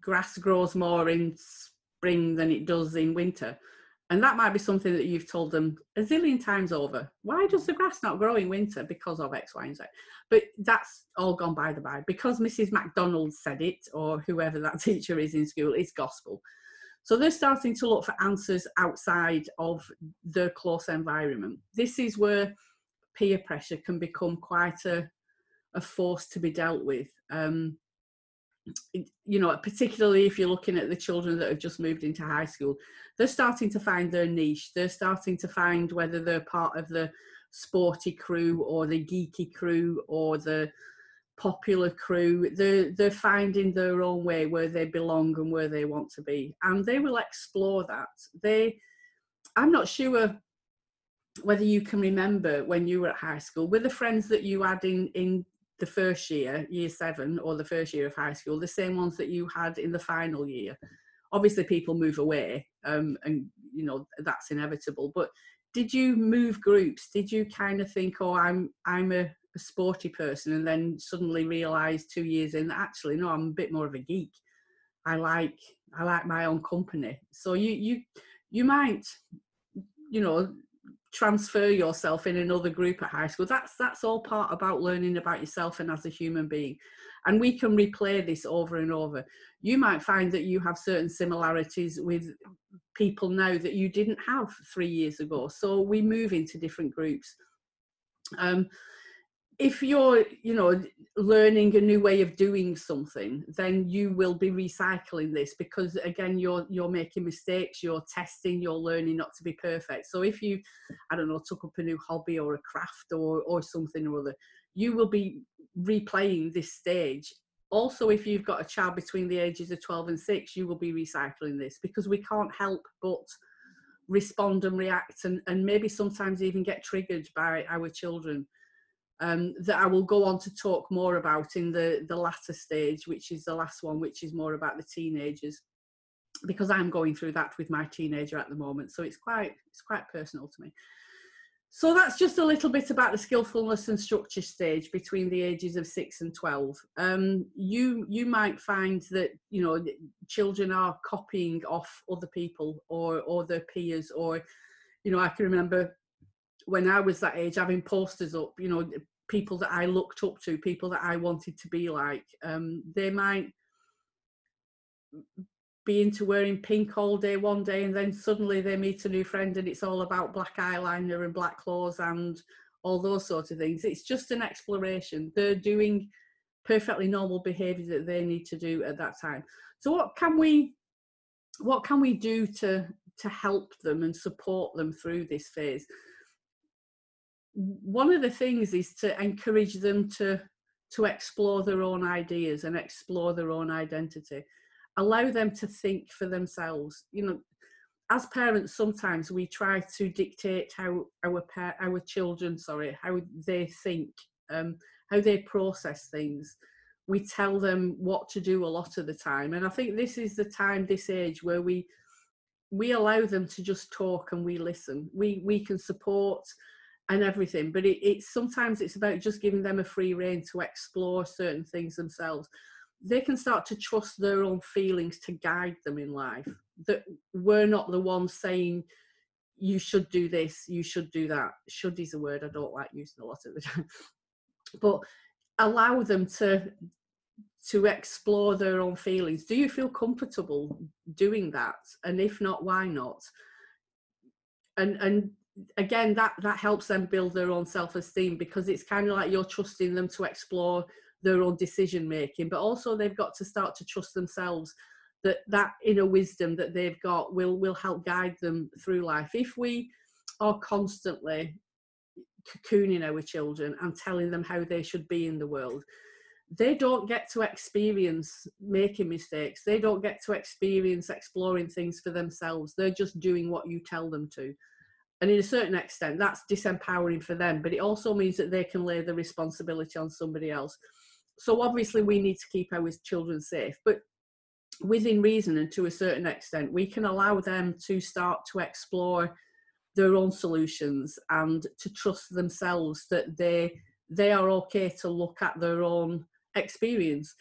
grass 0.01 0.39
grows 0.39 0.77
more 0.77 1.09
in 1.09 1.35
spring 1.37 2.37
than 2.37 2.53
it 2.53 2.65
does 2.65 2.95
in 2.95 3.13
winter. 3.13 3.59
And 4.11 4.21
that 4.25 4.37
might 4.37 4.53
be 4.53 4.59
something 4.59 4.93
that 4.93 5.07
you've 5.07 5.31
told 5.31 5.53
them 5.53 5.77
a 5.97 6.01
zillion 6.03 6.45
times 6.45 6.73
over. 6.73 7.11
Why 7.23 7.47
does 7.47 7.67
the 7.67 7.73
grass 7.73 8.03
not 8.03 8.19
grow 8.19 8.35
in 8.35 8.49
winter? 8.49 8.83
Because 8.83 9.21
of 9.21 9.33
X, 9.33 9.55
Y, 9.55 9.65
and 9.65 9.77
Z. 9.77 9.85
But 10.29 10.43
that's 10.59 11.07
all 11.17 11.35
gone 11.35 11.55
by 11.55 11.73
the 11.73 11.81
by. 11.81 12.03
Because 12.09 12.41
Mrs. 12.41 12.73
McDonald 12.73 13.33
said 13.33 13.63
it, 13.63 13.79
or 13.95 14.21
whoever 14.27 14.59
that 14.59 14.81
teacher 14.83 15.21
is 15.21 15.35
in 15.35 15.47
school, 15.47 15.75
it's 15.75 15.93
gospel. 15.93 16.43
So 17.05 17.17
they're 17.17 17.31
starting 17.31 17.75
to 17.77 17.89
look 17.89 18.05
for 18.05 18.15
answers 18.21 18.67
outside 18.79 19.49
of 19.59 19.89
their 20.25 20.51
close 20.51 20.89
environment. 20.89 21.61
This 21.75 22.01
is 22.01 22.19
where 22.19 22.55
peer 23.15 23.39
pressure 23.39 23.79
can 23.79 24.01
become 24.01 24.37
quite 24.39 24.85
a, 24.87 25.09
a 25.75 25.81
force 25.81 26.27
to 26.29 26.41
be 26.41 26.51
dealt 26.51 26.85
with. 26.85 27.09
Um, 27.31 27.79
you 28.93 29.39
know, 29.41 29.57
particularly 29.57 30.27
if 30.27 30.39
you're 30.39 30.49
looking 30.49 30.79
at 30.79 30.89
the 30.89 30.97
children 30.97 31.39
that 31.39 31.49
have 31.49 31.59
just 31.59 31.81
moved 31.81 32.05
into 32.05 32.25
high 32.25 32.45
school, 32.45 32.77
they're 33.17 33.27
starting 33.27 33.71
to 33.71 33.81
find 33.81 34.11
their 34.11 34.27
niche. 34.27 34.73
They're 34.75 34.89
starting 34.89 35.37
to 35.39 35.49
find 35.49 35.91
whether 35.93 36.21
they're 36.21 36.41
part 36.41 36.77
of 36.77 36.89
the 36.89 37.11
sporty 37.51 38.13
crew 38.13 38.63
or 38.63 38.87
the 38.87 39.05
geeky 39.05 39.53
crew 39.53 40.03
or 40.09 40.39
the 40.39 40.71
popular 41.37 41.91
crew. 41.91 42.51
They're, 42.55 42.93
they're 42.93 43.11
finding 43.11 43.73
their 43.73 44.03
own 44.03 44.25
way 44.25 44.47
where 44.47 44.69
they 44.69 44.85
belong 44.85 45.37
and 45.37 45.51
where 45.51 45.69
they 45.69 45.85
want 45.85 46.11
to 46.13 46.23
be. 46.23 46.55
And 46.63 46.85
they 46.85 46.99
will 46.99 47.17
explore 47.17 47.85
that. 47.89 48.09
They, 48.43 48.79
I'm 49.57 49.73
not 49.73 49.89
sure 49.89 50.37
whether 51.43 51.65
you 51.65 51.81
can 51.81 52.01
remember 52.01 52.65
when 52.65 52.87
you 52.87 53.01
were 53.01 53.11
at 53.11 53.17
high 53.17 53.39
school, 53.39 53.69
were 53.69 53.79
the 53.79 53.91
friends 53.91 54.29
that 54.29 54.43
you 54.43 54.63
had 54.63 54.85
in, 54.85 55.09
in 55.15 55.45
the 55.81 55.87
first 55.87 56.31
year, 56.31 56.67
year 56.71 56.89
seven, 56.89 57.39
or 57.39 57.57
the 57.57 57.65
first 57.65 57.93
year 57.93 58.07
of 58.07 58.15
high 58.15 58.33
school, 58.33 58.61
the 58.61 58.69
same 58.69 58.97
ones 58.97 59.17
that 59.17 59.29
you 59.29 59.49
had 59.55 59.79
in 59.79 59.91
the 59.91 59.99
final 59.99 60.49
year. 60.49 60.77
Obviously, 61.33 61.65
people 61.65 61.95
move 61.95 62.19
away, 62.19 62.67
um, 62.85 63.17
and 63.25 63.47
you 63.75 63.85
know 63.85 64.07
that's 64.19 64.51
inevitable. 64.51 65.13
But 65.15 65.31
did 65.73 65.93
you 65.93 66.17
move 66.17 66.61
groups? 66.61 67.09
Did 67.13 67.31
you 67.31 67.47
kind 67.47 67.81
of 67.81 67.91
think, 67.91 68.17
"Oh, 68.21 68.35
I'm 68.35 68.71
I'm 68.87 69.13
a, 69.13 69.23
a 69.23 69.59
sporty 69.59 70.09
person," 70.09 70.53
and 70.53 70.67
then 70.67 70.99
suddenly 70.99 71.47
realise 71.47 72.07
two 72.07 72.25
years 72.25 72.55
in, 72.55 72.71
actually, 72.71 73.17
no, 73.17 73.29
I'm 73.29 73.49
a 73.49 73.53
bit 73.53 73.73
more 73.73 73.87
of 73.87 73.95
a 73.95 73.99
geek. 73.99 74.33
I 75.07 75.17
like 75.17 75.59
I 75.99 76.05
like 76.05 76.27
my 76.27 76.45
own 76.45 76.63
company. 76.63 77.19
So 77.33 77.55
you 77.55 77.71
you 77.71 78.03
you 78.51 78.65
might, 78.65 79.07
you 80.11 80.21
know, 80.21 80.53
transfer 81.13 81.69
yourself 81.69 82.27
in 82.27 82.37
another 82.37 82.71
group 82.71 83.03
at 83.03 83.11
high 83.11 83.27
school. 83.27 83.47
That's 83.47 83.75
that's 83.79 84.05
all 84.05 84.21
part 84.21 84.53
about 84.53 84.81
learning 84.81 85.17
about 85.17 85.41
yourself 85.41 85.81
and 85.81 85.91
as 85.91 86.07
a 86.07 86.11
human 86.11 86.49
being. 86.49 86.77
And 87.27 87.41
we 87.41 87.59
can 87.59 87.77
replay 87.77 88.25
this 88.25 88.47
over 88.47 88.77
and 88.77 88.93
over. 88.93 89.25
You 89.61 89.77
might 89.77 90.03
find 90.03 90.33
that 90.33 90.45
you 90.45 90.59
have 90.61 90.79
certain 90.79 91.09
similarities 91.09 91.99
with 92.01 92.25
people 92.95 93.29
now 93.29 93.59
that 93.59 93.75
you 93.75 93.89
didn't 93.89 94.19
have 94.27 94.55
three 94.73 94.89
years 94.89 95.21
ago. 95.21 95.49
So 95.49 95.81
we 95.81 96.01
move 96.01 96.33
into 96.33 96.59
different 96.59 96.95
groups. 96.95 97.35
Um, 98.39 98.69
if 99.61 99.83
you're 99.83 100.25
you 100.43 100.55
know 100.55 100.83
learning 101.19 101.77
a 101.77 101.81
new 101.81 102.01
way 102.01 102.23
of 102.23 102.35
doing 102.35 102.75
something 102.75 103.45
then 103.59 103.87
you 103.89 104.11
will 104.11 104.35
be 104.35 104.51
recycling 104.51 105.35
this 105.35 105.55
because 105.59 105.97
again 105.97 106.39
you're 106.39 106.67
you're 106.71 106.89
making 106.89 107.25
mistakes 107.25 107.83
you're 107.83 108.03
testing 108.13 108.63
you're 108.63 108.73
learning 108.73 109.17
not 109.17 109.29
to 109.37 109.45
be 109.45 109.53
perfect. 109.53 110.07
So 110.07 110.23
if 110.23 110.41
you 110.43 110.61
i 111.13 111.17
don't 111.17 111.29
know 111.29 111.41
took 111.47 111.63
up 111.65 111.73
a 111.77 111.83
new 111.83 111.99
hobby 112.09 112.39
or 112.39 112.55
a 112.55 112.59
craft 112.59 113.13
or 113.13 113.43
or 113.43 113.61
something 113.61 114.07
or 114.07 114.21
other 114.21 114.35
you 114.75 114.95
will 114.95 115.09
be 115.09 115.43
replaying 115.79 116.53
this 116.53 116.73
stage. 116.75 117.33
Also 117.71 118.09
if 118.09 118.27
you've 118.27 118.45
got 118.45 118.63
a 118.63 118.65
child 118.65 118.97
between 118.97 119.29
the 119.29 119.39
ages 119.39 119.71
of 119.71 119.83
12 119.83 120.09
and 120.09 120.21
6 120.21 120.57
you 120.57 120.67
will 120.67 120.79
be 120.79 120.93
recycling 120.93 121.59
this 121.59 121.79
because 121.83 122.09
we 122.09 122.19
can't 122.19 122.55
help 122.57 122.83
but 123.03 123.27
respond 124.09 124.65
and 124.65 124.79
react 124.79 125.25
and, 125.25 125.41
and 125.47 125.65
maybe 125.65 125.89
sometimes 125.89 126.43
even 126.43 126.63
get 126.63 126.83
triggered 126.83 127.29
by 127.37 127.65
our 127.69 127.89
children 127.89 128.47
um, 129.21 129.55
that 129.61 129.79
I 129.79 129.87
will 129.87 130.03
go 130.03 130.25
on 130.25 130.39
to 130.41 130.55
talk 130.55 130.91
more 130.91 131.17
about 131.17 131.57
in 131.57 131.73
the, 131.73 132.05
the 132.09 132.17
latter 132.17 132.53
stage, 132.53 133.07
which 133.07 133.31
is 133.31 133.45
the 133.45 133.55
last 133.55 133.83
one, 133.83 134.01
which 134.01 134.23
is 134.23 134.33
more 134.33 134.55
about 134.55 134.79
the 134.79 134.85
teenagers, 134.85 135.61
because 136.47 136.71
I'm 136.71 136.91
going 136.91 137.15
through 137.15 137.33
that 137.33 137.53
with 137.59 137.71
my 137.71 137.85
teenager 137.87 138.39
at 138.39 138.49
the 138.49 138.55
moment. 138.55 138.93
So 138.93 139.03
it's 139.03 139.19
quite 139.19 139.53
it's 139.69 139.83
quite 139.83 140.09
personal 140.13 140.49
to 140.49 140.63
me. 140.63 140.73
So 141.73 141.95
that's 141.95 142.19
just 142.19 142.39
a 142.39 142.45
little 142.45 142.69
bit 142.69 142.91
about 142.91 143.13
the 143.13 143.19
skillfulness 143.19 143.87
and 143.87 144.01
structure 144.01 144.43
stage 144.43 144.91
between 144.91 145.31
the 145.31 145.41
ages 145.41 145.77
of 145.77 145.87
six 145.87 146.21
and 146.21 146.35
twelve. 146.35 146.77
Um, 146.97 147.47
you 147.55 148.07
you 148.09 148.27
might 148.27 148.59
find 148.59 149.03
that 149.11 149.31
you 149.51 149.63
know 149.63 149.85
children 150.29 150.73
are 150.73 150.99
copying 151.05 151.63
off 151.67 152.03
other 152.11 152.27
people 152.29 152.83
or 152.89 153.21
or 153.21 153.45
their 153.45 153.65
peers, 153.73 154.11
or 154.11 154.43
you 155.05 155.13
know 155.13 155.21
I 155.21 155.29
can 155.29 155.45
remember 155.45 155.95
when 156.71 156.89
I 156.89 157.01
was 157.01 157.19
that 157.21 157.37
age 157.37 157.57
having 157.57 157.83
posters 157.83 158.35
up. 158.35 158.55
You 158.59 158.69
know 158.69 158.91
people 159.29 159.59
that 159.59 159.73
I 159.73 159.87
looked 159.87 160.23
up 160.25 160.41
to, 160.43 160.59
people 160.59 160.91
that 160.91 161.03
I 161.03 161.17
wanted 161.17 161.59
to 161.59 161.69
be 161.69 161.89
like. 161.89 162.25
Um, 162.43 162.83
they 162.95 163.11
might 163.11 163.53
be 165.85 166.03
into 166.03 166.25
wearing 166.25 166.59
pink 166.59 166.97
all 166.97 167.17
day 167.17 167.37
one 167.37 167.65
day 167.65 167.85
and 167.85 167.97
then 167.97 168.13
suddenly 168.13 168.61
they 168.61 168.77
meet 168.77 169.05
a 169.05 169.09
new 169.09 169.25
friend 169.25 169.57
and 169.57 169.67
it's 169.67 169.83
all 169.83 170.03
about 170.03 170.35
black 170.35 170.57
eyeliner 170.57 171.25
and 171.25 171.35
black 171.35 171.59
clothes 171.59 171.99
and 171.99 172.41
all 172.83 173.01
those 173.01 173.27
sorts 173.27 173.51
of 173.51 173.59
things 173.59 173.85
it's 173.85 174.03
just 174.03 174.31
an 174.31 174.43
exploration 174.43 175.33
they're 175.35 175.55
doing 175.55 176.09
perfectly 176.65 177.09
normal 177.09 177.41
behavior 177.41 177.87
that 177.87 178.07
they 178.07 178.25
need 178.25 178.45
to 178.45 178.57
do 178.57 178.85
at 178.85 178.99
that 178.99 179.15
time 179.21 179.43
so 179.81 179.91
what 179.91 180.15
can 180.17 180.39
we 180.39 180.75
what 181.61 181.83
can 181.83 181.99
we 181.99 182.13
do 182.13 182.47
to 182.47 182.87
to 183.19 183.29
help 183.29 183.73
them 183.83 184.03
and 184.03 184.15
support 184.15 184.75
them 184.77 184.93
through 184.93 185.27
this 185.27 185.49
phase 185.49 185.87
one 187.55 188.13
of 188.13 188.23
the 188.23 188.31
things 188.31 188.75
is 188.75 188.95
to 188.95 189.21
encourage 189.21 189.75
them 189.75 190.09
to 190.19 190.41
to 190.93 191.05
explore 191.05 191.63
their 191.63 191.83
own 191.83 192.05
ideas 192.05 192.65
and 192.65 192.77
explore 192.77 193.33
their 193.33 193.53
own 193.53 193.71
identity. 193.71 194.45
Allow 194.97 195.31
them 195.31 195.53
to 195.53 195.69
think 195.69 196.11
for 196.11 196.27
themselves. 196.27 197.05
You 197.13 197.27
know 197.27 197.41
as 198.13 198.27
parents 198.27 198.77
sometimes 198.77 199.31
we 199.31 199.47
try 199.47 199.81
to 199.97 200.09
dictate 200.09 200.73
how 200.77 201.07
our 201.25 201.45
our 201.81 202.01
children 202.01 202.59
sorry 202.59 202.99
how 203.01 203.21
they 203.47 203.67
think 203.85 204.11
um, 204.51 204.77
how 205.11 205.21
they 205.21 205.39
process 205.39 206.09
things. 206.09 206.57
We 207.07 207.25
tell 207.27 207.59
them 207.59 207.97
what 207.99 208.29
to 208.31 208.41
do 208.41 208.65
a 208.65 208.67
lot 208.67 208.97
of 208.99 209.07
the 209.07 209.15
time 209.15 209.55
and 209.55 209.67
i 209.67 209.69
think 209.69 209.97
this 209.97 210.17
is 210.17 210.37
the 210.37 210.45
time 210.45 210.87
this 210.87 211.11
age 211.11 211.43
where 211.43 211.63
we 211.63 211.87
we 212.71 212.93
allow 212.93 213.27
them 213.27 213.47
to 213.49 213.63
just 213.63 213.93
talk 213.93 214.33
and 214.33 214.45
we 214.45 214.59
listen. 214.59 215.11
We 215.15 215.43
we 215.45 215.65
can 215.65 215.79
support 215.79 216.45
and 217.11 217.23
everything 217.23 217.71
but 217.73 217.85
it, 217.85 217.99
it's 218.01 218.33
sometimes 218.33 218.81
it's 218.81 218.97
about 218.97 219.19
just 219.19 219.43
giving 219.43 219.63
them 219.63 219.81
a 219.81 219.85
free 219.85 220.15
rein 220.15 220.43
to 220.51 220.61
explore 220.61 221.27
certain 221.27 221.65
things 221.65 221.97
themselves. 221.97 222.49
They 223.03 223.21
can 223.21 223.37
start 223.37 223.67
to 223.67 223.77
trust 223.77 224.21
their 224.21 224.45
own 224.45 224.61
feelings 224.61 225.19
to 225.21 225.33
guide 225.33 225.77
them 225.85 225.99
in 225.99 226.13
life 226.13 226.49
that 226.87 227.03
we're 227.35 227.67
not 227.67 227.91
the 227.91 228.01
ones 228.01 228.35
saying 228.35 228.85
you 229.57 229.79
should 229.79 230.09
do 230.11 230.29
this 230.29 230.65
you 230.69 230.83
should 230.83 231.11
do 231.11 231.29
that. 231.29 231.51
Should 231.69 231.99
is 231.99 232.15
a 232.15 232.19
word 232.19 232.45
i 232.45 232.49
don't 232.49 232.73
like 232.73 232.91
using 232.93 233.23
a 233.23 233.27
lot 233.27 233.41
of 233.45 233.55
the 233.55 233.61
time. 233.69 233.87
But 234.81 235.01
allow 235.59 236.03
them 236.03 236.27
to 236.39 236.71
to 237.69 237.87
explore 237.87 238.57
their 238.57 238.81
own 238.81 238.97
feelings. 238.97 239.45
Do 239.45 239.55
you 239.55 239.69
feel 239.69 239.89
comfortable 239.89 240.79
doing 241.15 241.51
that? 241.51 241.77
And 242.05 242.21
if 242.21 242.41
not 242.41 242.65
why 242.65 242.87
not? 242.87 243.23
And 244.77 244.97
and 244.97 245.31
again 245.77 246.15
that 246.15 246.33
that 246.43 246.59
helps 246.59 246.87
them 246.87 247.07
build 247.07 247.35
their 247.35 247.51
own 247.51 247.67
self-esteem 247.67 248.37
because 248.37 248.69
it's 248.69 248.83
kind 248.83 249.09
of 249.09 249.17
like 249.17 249.31
you're 249.31 249.45
trusting 249.45 249.95
them 249.95 250.09
to 250.09 250.25
explore 250.25 250.85
their 251.23 251.43
own 251.43 251.57
decision 251.57 252.09
making 252.09 252.49
but 252.49 252.61
also 252.61 252.97
they've 252.97 253.17
got 253.17 253.35
to 253.35 253.45
start 253.45 253.75
to 253.75 253.85
trust 253.85 254.15
themselves 254.15 254.75
that 255.23 255.39
that 255.49 255.73
inner 255.85 256.07
wisdom 256.07 256.57
that 256.57 256.73
they've 256.73 257.01
got 257.03 257.35
will 257.35 257.59
will 257.59 257.75
help 257.75 258.05
guide 258.07 258.37
them 258.41 258.71
through 258.83 259.03
life. 259.03 259.31
If 259.35 259.57
we 259.57 259.91
are 260.41 260.59
constantly 260.61 261.57
cocooning 262.49 263.05
our 263.05 263.21
children 263.21 263.77
and 263.83 263.95
telling 263.95 264.31
them 264.31 264.43
how 264.43 264.65
they 264.65 264.83
should 264.83 265.07
be 265.09 265.27
in 265.27 265.39
the 265.39 265.47
world 265.47 265.85
they 266.59 266.75
don't 266.75 267.07
get 267.07 267.31
to 267.31 267.43
experience 267.43 268.47
making 268.61 269.09
mistakes. 269.09 269.63
They 269.65 269.79
don't 269.79 270.03
get 270.03 270.21
to 270.27 270.33
experience 270.33 271.09
exploring 271.09 271.69
things 271.69 272.01
for 272.01 272.11
themselves. 272.11 272.75
They're 272.77 272.91
just 272.91 273.21
doing 273.21 273.51
what 273.51 273.69
you 273.69 273.79
tell 273.79 274.11
them 274.11 274.29
to 274.35 274.53
and 275.21 275.31
in 275.31 275.39
a 275.39 275.43
certain 275.43 275.75
extent 275.75 276.19
that's 276.19 276.43
disempowering 276.51 277.23
for 277.23 277.35
them 277.35 277.63
but 277.63 277.73
it 277.73 277.81
also 277.81 278.15
means 278.15 278.37
that 278.37 278.51
they 278.51 278.65
can 278.65 278.85
lay 278.85 279.01
the 279.01 279.15
responsibility 279.15 279.99
on 279.99 280.11
somebody 280.11 280.51
else. 280.51 280.77
So 281.39 281.63
obviously 281.63 282.03
we 282.03 282.21
need 282.21 282.37
to 282.37 282.49
keep 282.53 282.69
our 282.73 282.91
children 283.05 283.41
safe 283.41 283.77
but 283.85 284.01
within 284.83 285.21
reason 285.21 285.59
and 285.59 285.71
to 285.73 285.87
a 285.87 285.91
certain 285.91 286.27
extent 286.27 286.73
we 286.73 286.87
can 286.87 287.05
allow 287.05 287.41
them 287.41 287.75
to 287.87 288.01
start 288.01 288.41
to 288.53 288.61
explore 288.61 289.37
their 289.97 290.15
own 290.15 290.33
solutions 290.33 291.19
and 291.31 291.67
to 291.79 291.93
trust 291.93 292.33
themselves 292.33 293.07
that 293.11 293.37
they 293.37 293.73
they 294.09 294.33
are 294.33 294.51
okay 294.51 294.89
to 295.01 295.09
look 295.09 295.39
at 295.43 295.59
their 295.61 295.83
own 295.83 296.25
experience 296.57 297.35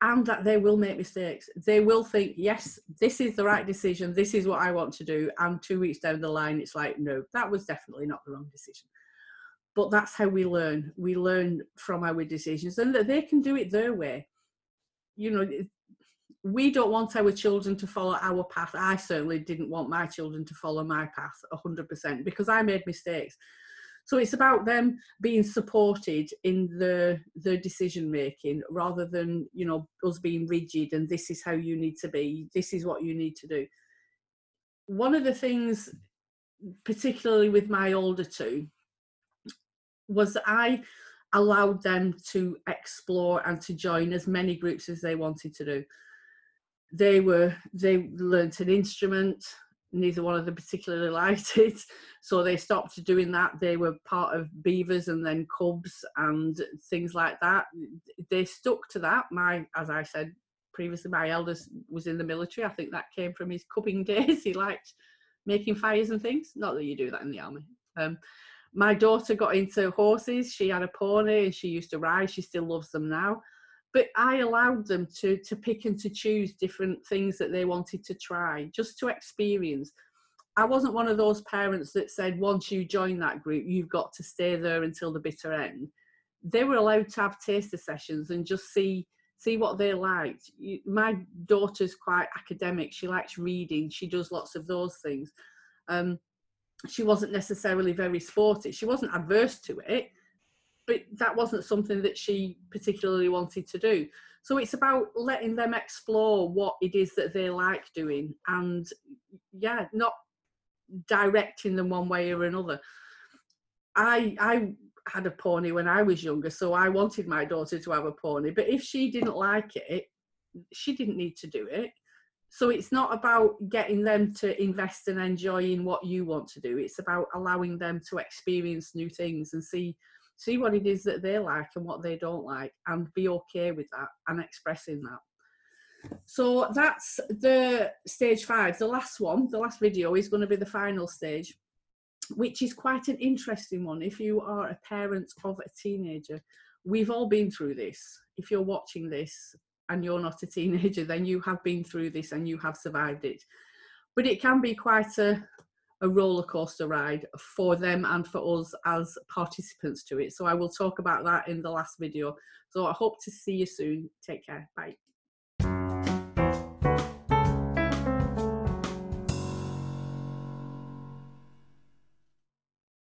and 0.00 0.24
that 0.26 0.44
they 0.44 0.56
will 0.56 0.76
make 0.76 0.96
mistakes. 0.96 1.48
They 1.66 1.80
will 1.80 2.04
think, 2.04 2.34
yes, 2.36 2.78
this 3.00 3.20
is 3.20 3.34
the 3.34 3.44
right 3.44 3.66
decision, 3.66 4.14
this 4.14 4.34
is 4.34 4.46
what 4.46 4.60
I 4.60 4.70
want 4.70 4.92
to 4.94 5.04
do. 5.04 5.30
And 5.38 5.60
two 5.60 5.80
weeks 5.80 5.98
down 5.98 6.20
the 6.20 6.28
line, 6.28 6.60
it's 6.60 6.74
like, 6.74 6.98
no, 6.98 7.24
that 7.34 7.50
was 7.50 7.66
definitely 7.66 8.06
not 8.06 8.20
the 8.24 8.32
wrong 8.32 8.46
decision. 8.52 8.88
But 9.74 9.90
that's 9.90 10.14
how 10.14 10.28
we 10.28 10.44
learn. 10.44 10.92
We 10.96 11.16
learn 11.16 11.62
from 11.76 12.04
our 12.04 12.24
decisions 12.24 12.78
and 12.78 12.94
that 12.94 13.06
they 13.06 13.22
can 13.22 13.42
do 13.42 13.56
it 13.56 13.70
their 13.70 13.94
way. 13.94 14.26
You 15.16 15.30
know, 15.32 15.48
we 16.44 16.70
don't 16.70 16.92
want 16.92 17.16
our 17.16 17.32
children 17.32 17.76
to 17.76 17.86
follow 17.86 18.16
our 18.20 18.44
path. 18.44 18.70
I 18.74 18.96
certainly 18.96 19.40
didn't 19.40 19.70
want 19.70 19.90
my 19.90 20.06
children 20.06 20.44
to 20.44 20.54
follow 20.54 20.84
my 20.84 21.08
path 21.16 21.32
100% 21.52 22.24
because 22.24 22.48
I 22.48 22.62
made 22.62 22.84
mistakes 22.86 23.36
so 24.08 24.16
it's 24.16 24.32
about 24.32 24.64
them 24.64 24.98
being 25.20 25.42
supported 25.42 26.30
in 26.42 26.66
the 26.78 27.20
the 27.36 27.58
decision 27.58 28.10
making 28.10 28.62
rather 28.70 29.06
than 29.06 29.46
you 29.52 29.66
know 29.66 29.86
us 30.02 30.18
being 30.18 30.46
rigid 30.46 30.94
and 30.94 31.06
this 31.08 31.28
is 31.28 31.42
how 31.44 31.52
you 31.52 31.76
need 31.76 31.94
to 31.98 32.08
be 32.08 32.48
this 32.54 32.72
is 32.72 32.86
what 32.86 33.02
you 33.02 33.14
need 33.14 33.36
to 33.36 33.46
do. 33.46 33.66
One 34.86 35.14
of 35.14 35.24
the 35.24 35.34
things 35.34 35.90
particularly 36.84 37.50
with 37.50 37.68
my 37.68 37.92
older 37.92 38.24
two 38.24 38.66
was 40.08 40.36
i 40.46 40.82
allowed 41.34 41.82
them 41.82 42.14
to 42.32 42.56
explore 42.66 43.46
and 43.46 43.60
to 43.60 43.74
join 43.74 44.14
as 44.14 44.26
many 44.26 44.56
groups 44.56 44.88
as 44.88 45.02
they 45.02 45.14
wanted 45.14 45.54
to 45.54 45.64
do. 45.64 45.84
They 46.92 47.20
were 47.20 47.54
they 47.74 48.08
learnt 48.16 48.60
an 48.60 48.70
instrument 48.70 49.44
neither 49.92 50.22
one 50.22 50.36
of 50.36 50.44
them 50.44 50.54
particularly 50.54 51.10
liked 51.10 51.56
it. 51.56 51.80
So 52.20 52.42
they 52.42 52.56
stopped 52.56 53.02
doing 53.04 53.32
that. 53.32 53.52
They 53.60 53.76
were 53.76 53.96
part 54.04 54.36
of 54.36 54.62
beavers 54.62 55.08
and 55.08 55.24
then 55.24 55.46
cubs 55.56 56.04
and 56.16 56.56
things 56.90 57.14
like 57.14 57.40
that. 57.40 57.66
They 58.30 58.44
stuck 58.44 58.88
to 58.90 58.98
that. 59.00 59.26
My 59.30 59.66
as 59.76 59.90
i 59.90 60.02
said 60.02 60.32
previously 60.74 61.10
my 61.10 61.30
eldest 61.30 61.70
was 61.88 62.06
in 62.06 62.18
the 62.18 62.24
military. 62.24 62.64
I 62.64 62.70
think 62.70 62.92
that 62.92 63.12
came 63.14 63.32
from 63.32 63.50
his 63.50 63.64
cubbing 63.74 64.04
days. 64.04 64.42
He 64.42 64.52
liked 64.52 64.94
making 65.46 65.76
fires 65.76 66.10
and 66.10 66.20
things. 66.20 66.52
Not 66.54 66.74
that 66.74 66.84
you 66.84 66.96
do 66.96 67.10
that 67.10 67.22
in 67.22 67.30
the 67.30 67.40
army. 67.40 67.62
Um, 67.96 68.18
my 68.74 68.94
daughter 68.94 69.34
got 69.34 69.56
into 69.56 69.90
horses. 69.92 70.52
She 70.52 70.68
had 70.68 70.82
a 70.82 70.88
pony 70.88 71.46
and 71.46 71.54
she 71.54 71.68
used 71.68 71.90
to 71.90 71.98
ride. 71.98 72.30
She 72.30 72.42
still 72.42 72.64
loves 72.64 72.90
them 72.90 73.08
now 73.08 73.40
but 73.94 74.08
I 74.16 74.38
allowed 74.38 74.86
them 74.86 75.06
to 75.20 75.38
to 75.38 75.56
pick 75.56 75.84
and 75.84 75.98
to 76.00 76.10
choose 76.10 76.54
different 76.54 77.04
things 77.06 77.38
that 77.38 77.52
they 77.52 77.64
wanted 77.64 78.04
to 78.04 78.14
try, 78.14 78.70
just 78.74 78.98
to 78.98 79.08
experience. 79.08 79.92
I 80.56 80.64
wasn't 80.64 80.94
one 80.94 81.06
of 81.06 81.16
those 81.16 81.40
parents 81.42 81.92
that 81.92 82.10
said 82.10 82.38
once 82.38 82.70
you 82.70 82.84
join 82.84 83.18
that 83.20 83.44
group, 83.44 83.64
you've 83.66 83.88
got 83.88 84.12
to 84.14 84.24
stay 84.24 84.56
there 84.56 84.82
until 84.82 85.12
the 85.12 85.20
bitter 85.20 85.52
end. 85.52 85.88
They 86.42 86.64
were 86.64 86.74
allowed 86.74 87.08
to 87.10 87.20
have 87.20 87.38
taster 87.38 87.76
sessions 87.76 88.30
and 88.30 88.44
just 88.44 88.72
see 88.74 89.06
see 89.38 89.56
what 89.56 89.78
they 89.78 89.94
liked. 89.94 90.50
My 90.84 91.16
daughter's 91.46 91.94
quite 91.94 92.26
academic; 92.36 92.92
she 92.92 93.08
likes 93.08 93.38
reading. 93.38 93.88
She 93.90 94.08
does 94.08 94.32
lots 94.32 94.56
of 94.56 94.66
those 94.66 94.96
things. 95.02 95.32
Um, 95.88 96.18
she 96.86 97.02
wasn't 97.02 97.32
necessarily 97.32 97.92
very 97.92 98.20
sporty. 98.20 98.70
She 98.70 98.86
wasn't 98.86 99.14
adverse 99.14 99.58
to 99.60 99.80
it, 99.86 100.10
but 100.88 101.02
that 101.12 101.36
wasn't 101.36 101.64
something 101.64 102.02
that 102.02 102.18
she 102.18 102.56
particularly 102.70 103.28
wanted 103.28 103.68
to 103.68 103.78
do. 103.78 104.08
So 104.42 104.56
it's 104.56 104.72
about 104.72 105.08
letting 105.14 105.54
them 105.54 105.74
explore 105.74 106.48
what 106.48 106.76
it 106.80 106.94
is 106.94 107.14
that 107.14 107.34
they 107.34 107.50
like 107.50 107.84
doing 107.94 108.34
and 108.48 108.88
yeah, 109.52 109.86
not 109.92 110.14
directing 111.06 111.76
them 111.76 111.90
one 111.90 112.08
way 112.08 112.32
or 112.32 112.44
another. 112.44 112.80
I 113.94 114.34
I 114.40 114.72
had 115.06 115.26
a 115.26 115.30
pony 115.30 115.70
when 115.72 115.86
I 115.86 116.02
was 116.02 116.24
younger, 116.24 116.50
so 116.50 116.72
I 116.72 116.88
wanted 116.88 117.28
my 117.28 117.44
daughter 117.44 117.78
to 117.78 117.90
have 117.90 118.06
a 118.06 118.12
pony. 118.12 118.50
But 118.50 118.68
if 118.68 118.82
she 118.82 119.10
didn't 119.10 119.36
like 119.36 119.76
it, 119.76 120.06
she 120.72 120.96
didn't 120.96 121.18
need 121.18 121.36
to 121.36 121.46
do 121.46 121.68
it. 121.70 121.90
So 122.48 122.70
it's 122.70 122.90
not 122.90 123.12
about 123.12 123.56
getting 123.68 124.02
them 124.02 124.32
to 124.36 124.60
invest 124.62 125.08
and 125.08 125.20
enjoy 125.20 125.64
in 125.64 125.84
what 125.84 126.06
you 126.06 126.24
want 126.24 126.48
to 126.48 126.60
do. 126.60 126.78
It's 126.78 126.98
about 126.98 127.26
allowing 127.34 127.76
them 127.76 128.00
to 128.08 128.16
experience 128.16 128.94
new 128.94 129.10
things 129.10 129.50
and 129.52 129.62
see 129.62 129.94
see 130.38 130.56
what 130.56 130.74
it 130.74 130.86
is 130.86 131.02
that 131.02 131.20
they 131.20 131.38
like 131.38 131.68
and 131.76 131.84
what 131.84 132.02
they 132.02 132.16
don't 132.16 132.44
like 132.44 132.72
and 132.86 133.12
be 133.12 133.28
okay 133.28 133.72
with 133.72 133.88
that 133.90 134.08
and 134.28 134.40
expressing 134.40 135.02
that. 135.02 135.18
So 136.24 136.70
that's 136.74 137.20
the 137.28 137.92
stage 138.06 138.44
five. 138.44 138.78
The 138.78 138.86
last 138.86 139.20
one, 139.20 139.48
the 139.50 139.58
last 139.58 139.80
video 139.80 140.14
is 140.14 140.28
going 140.28 140.40
to 140.40 140.46
be 140.46 140.56
the 140.56 140.64
final 140.64 141.06
stage 141.06 141.54
which 142.34 142.62
is 142.62 142.74
quite 142.74 143.08
an 143.08 143.16
interesting 143.16 143.84
one 143.84 144.02
if 144.02 144.20
you 144.20 144.40
are 144.40 144.68
a 144.68 144.78
parent 144.86 145.32
of 145.44 145.58
a 145.60 145.68
teenager. 145.80 146.40
We've 146.84 147.10
all 147.10 147.26
been 147.26 147.50
through 147.50 147.74
this. 147.74 148.20
If 148.36 148.50
you're 148.50 148.62
watching 148.62 149.08
this 149.08 149.54
and 149.88 150.04
you're 150.04 150.20
not 150.20 150.42
a 150.42 150.46
teenager, 150.46 151.04
then 151.04 151.24
you 151.24 151.40
have 151.40 151.62
been 151.64 151.84
through 151.84 152.10
this 152.10 152.32
and 152.32 152.48
you 152.48 152.58
have 152.58 152.76
survived 152.76 153.24
it. 153.24 153.42
But 154.14 154.26
it 154.26 154.40
can 154.40 154.60
be 154.60 154.74
quite 154.74 155.16
a, 155.18 155.42
a 156.00 156.08
roller 156.08 156.44
coaster 156.44 156.86
ride 156.86 157.26
for 157.38 157.76
them 157.76 158.04
and 158.04 158.26
for 158.26 158.60
us 158.60 158.72
as 158.86 159.16
participants 159.32 160.04
to 160.04 160.18
it. 160.18 160.32
So 160.32 160.46
I 160.46 160.54
will 160.54 160.68
talk 160.68 160.98
about 160.98 161.24
that 161.24 161.48
in 161.48 161.62
the 161.62 161.70
last 161.70 161.96
video. 161.98 162.36
So 162.70 162.86
I 162.86 162.92
hope 162.92 163.22
to 163.24 163.30
see 163.30 163.56
you 163.56 163.66
soon. 163.66 164.08
Take 164.22 164.46
care. 164.46 164.68
Bye. 164.76 165.07